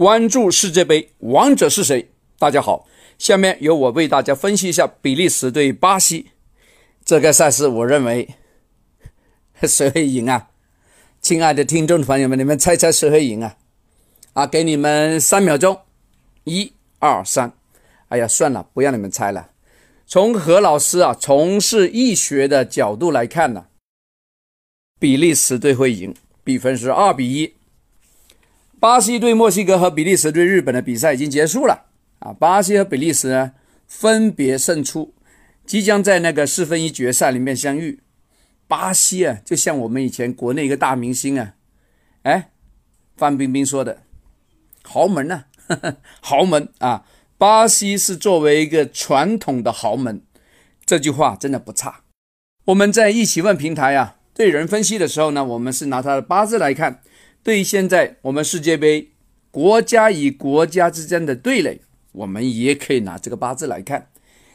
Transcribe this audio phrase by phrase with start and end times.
[0.00, 2.08] 关注世界杯，王者是谁？
[2.38, 6.30] 大家好，下面由我为大家分析一下比利时对巴西
[7.04, 7.68] 这个赛事。
[7.68, 8.26] 我认为
[9.60, 10.48] 谁会赢啊？
[11.20, 13.58] 亲爱的听众朋友们，你们猜猜谁会赢啊？
[14.32, 15.78] 啊，给你们三秒钟，
[16.44, 17.52] 一、二、三。
[18.08, 19.50] 哎呀，算了，不让你们猜了。
[20.06, 23.66] 从何老师啊从事医学的角度来看呢，
[24.98, 27.52] 比利时队会赢，比分是二比一。
[28.80, 31.84] 巴西对墨西哥和比利时对日本的比赛已经结束了
[32.20, 32.32] 啊！
[32.32, 33.52] 巴西和比利时呢
[33.86, 35.12] 分别胜出，
[35.66, 38.00] 即将在那个四分一决赛里面相遇。
[38.66, 41.56] 巴西啊，就像我们以前国内一个大明星啊，
[42.22, 42.52] 哎，
[43.18, 43.98] 范冰冰说的，
[44.82, 45.44] 豪门呐，
[46.22, 47.04] 豪门啊！
[47.36, 50.22] 巴西是作为一个传统的豪门，
[50.86, 52.04] 这句话真的不差。
[52.64, 57.02] 我们在一起问平台啊，对人分析的时候呢，我们是拿他的八字来看。
[57.42, 59.10] 对于现在我们世界杯
[59.50, 61.80] 国家与国家之间的对垒，
[62.12, 64.10] 我们也可以拿这个八字来看，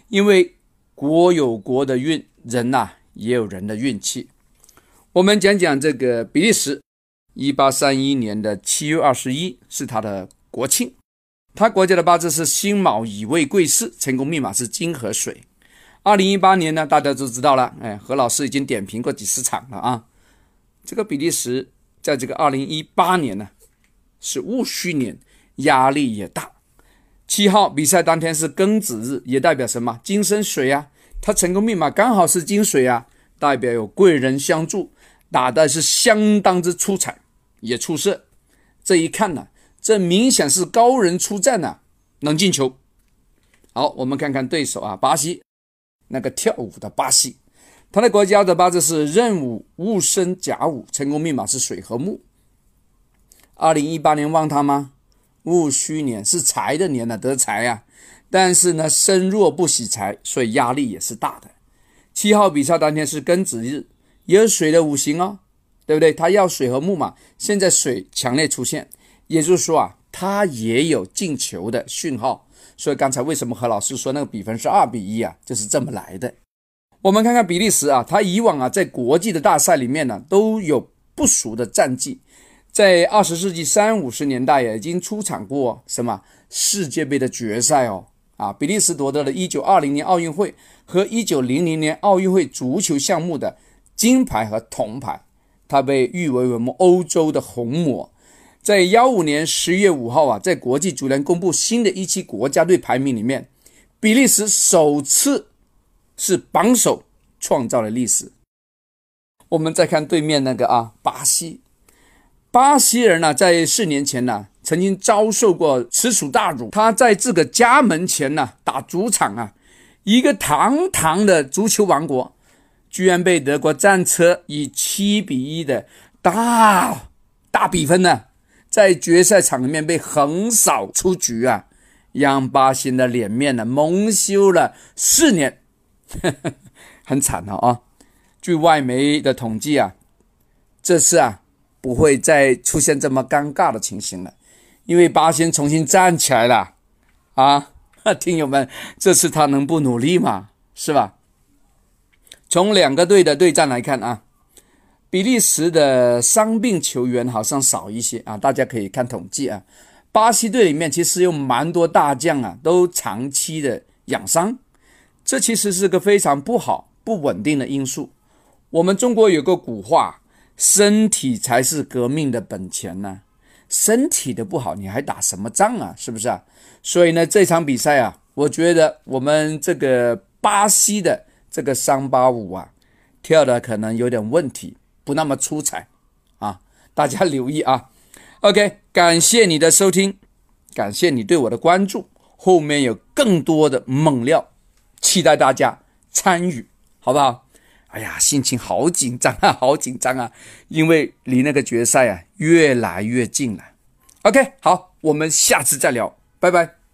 [0.09, 0.55] 因为
[0.93, 4.29] 国有国的运，人呐也有人的运气。
[5.13, 6.79] 我们讲讲这个比利时，
[7.33, 10.93] 一八三一年的七月二十一是他的国庆，
[11.55, 15.41] 他国家的八字是辛卯乙未贵巳，成功密码是金和水。
[16.03, 20.05] 二零一八年呢，大家都知道了，哎，何老师已经点评过几十场了啊，
[20.85, 21.69] 这个比利时。
[22.05, 23.49] 在这个二零一八年呢，
[24.21, 25.17] 是戊戌年，
[25.55, 26.51] 压力也大。
[27.25, 29.99] 七号比赛当天是庚子日，也代表什么？
[30.03, 30.89] 金生水啊，
[31.19, 33.07] 他成功密码刚好是金水啊，
[33.39, 34.91] 代表有贵人相助，
[35.31, 37.21] 打的是相当之出彩，
[37.61, 38.25] 也出色。
[38.83, 39.47] 这一看呢，
[39.81, 41.79] 这明显是高人出战呢，
[42.19, 42.77] 能进球。
[43.73, 45.41] 好，我们看看对手啊，巴西，
[46.09, 47.37] 那个跳舞的巴西。
[47.95, 52.19] 他的国家的八字是壬午戊申甲午，成功密码是水和木。
[53.53, 54.91] 二零一八年旺他吗？
[55.43, 57.85] 戊戌年是财的年呢，得财呀。
[58.29, 61.51] 但是呢，身弱不喜财，所以压力也是大的。
[62.13, 63.87] 七号比赛当天是庚子日，
[64.25, 65.39] 也有水的五行哦，
[65.85, 66.11] 对不对？
[66.11, 68.89] 他要水和木嘛，现在水强烈出现，
[69.27, 72.45] 也就是说啊，他也有进球的讯号。
[72.75, 75.37] 所以刚才为什么何老师说那个比分是二比一啊？
[75.45, 76.33] 就是这么来的。
[77.05, 82.19] 我们看看比利时啊，他以往啊在国际的大赛里面呢都有不俗的战绩，
[82.71, 88.05] 在二十世纪三五十年代也已经出场过什么世界杯的决赛哦
[88.37, 93.55] 啊，比利时夺得了一九二零年奥运会和一九零零年奥运会足球项目的
[93.95, 95.21] 金牌和铜牌，
[95.67, 98.11] 他被誉为我们欧洲的红魔。
[98.63, 103.47] 在幺五年十月五号啊，在国际足联公布新的一期国家队排名里面，
[103.99, 105.49] 比利时首次。
[106.17, 107.03] 是榜首
[107.39, 108.31] 创造了历史。
[109.49, 111.61] 我们再看对面那个啊，巴西，
[112.51, 116.69] 巴西人呢，在四年前呢，曾经遭受过耻辱大辱。
[116.71, 119.53] 他在自个家门前呢打主场啊，
[120.03, 122.35] 一个堂堂的足球王国，
[122.89, 125.85] 居然被德国战车以七比一的
[126.21, 127.09] 大
[127.51, 128.23] 大比分呢，
[128.69, 131.65] 在决赛场里面被横扫出局啊，
[132.11, 135.61] 让巴西的脸面呢蒙羞了四年。
[137.03, 137.81] 很惨了啊！
[138.41, 139.95] 据外媒的统计啊，
[140.81, 141.41] 这次啊
[141.81, 144.33] 不会再出现这么尴尬的情形了，
[144.85, 146.75] 因为巴西重新站起来了
[147.35, 147.71] 啊！
[148.19, 150.49] 听友们，这次他能不努力吗？
[150.75, 151.15] 是吧？
[152.47, 154.21] 从两个队的对战来看啊，
[155.09, 159.63] 比利时的伤病球员好像少一些啊，大家可以看统计啊。
[160.11, 164.59] 巴西队里面其实有蛮多大将啊，都长期的养伤。
[165.25, 168.11] 这其实是个非常不好、不稳定的因素。
[168.69, 170.21] 我们中国有个古话
[170.55, 173.21] ：“身体才是革命的本钱呢。”
[173.67, 175.95] 身体的不好，你还打什么仗啊？
[175.97, 176.43] 是不是啊？
[176.83, 182.69] 所以呢，这场比赛啊，我觉得我们这个巴西的这个桑巴舞啊，
[183.23, 185.87] 跳的可能有点问题，不那么出彩
[186.37, 186.59] 啊。
[186.93, 187.89] 大家留意啊。
[188.41, 190.19] OK，感谢你的收听，
[190.75, 192.07] 感谢你对我的关注，
[192.37, 194.51] 后面有更多的猛料。
[195.05, 195.79] 期待大家
[196.11, 196.67] 参与，
[196.99, 197.45] 好不好？
[197.87, 200.31] 哎呀，心情好紧张啊，好紧张啊！
[200.67, 203.63] 因为离那个决赛啊越来越近了。
[204.23, 206.84] OK，好，我们下次再聊，拜拜。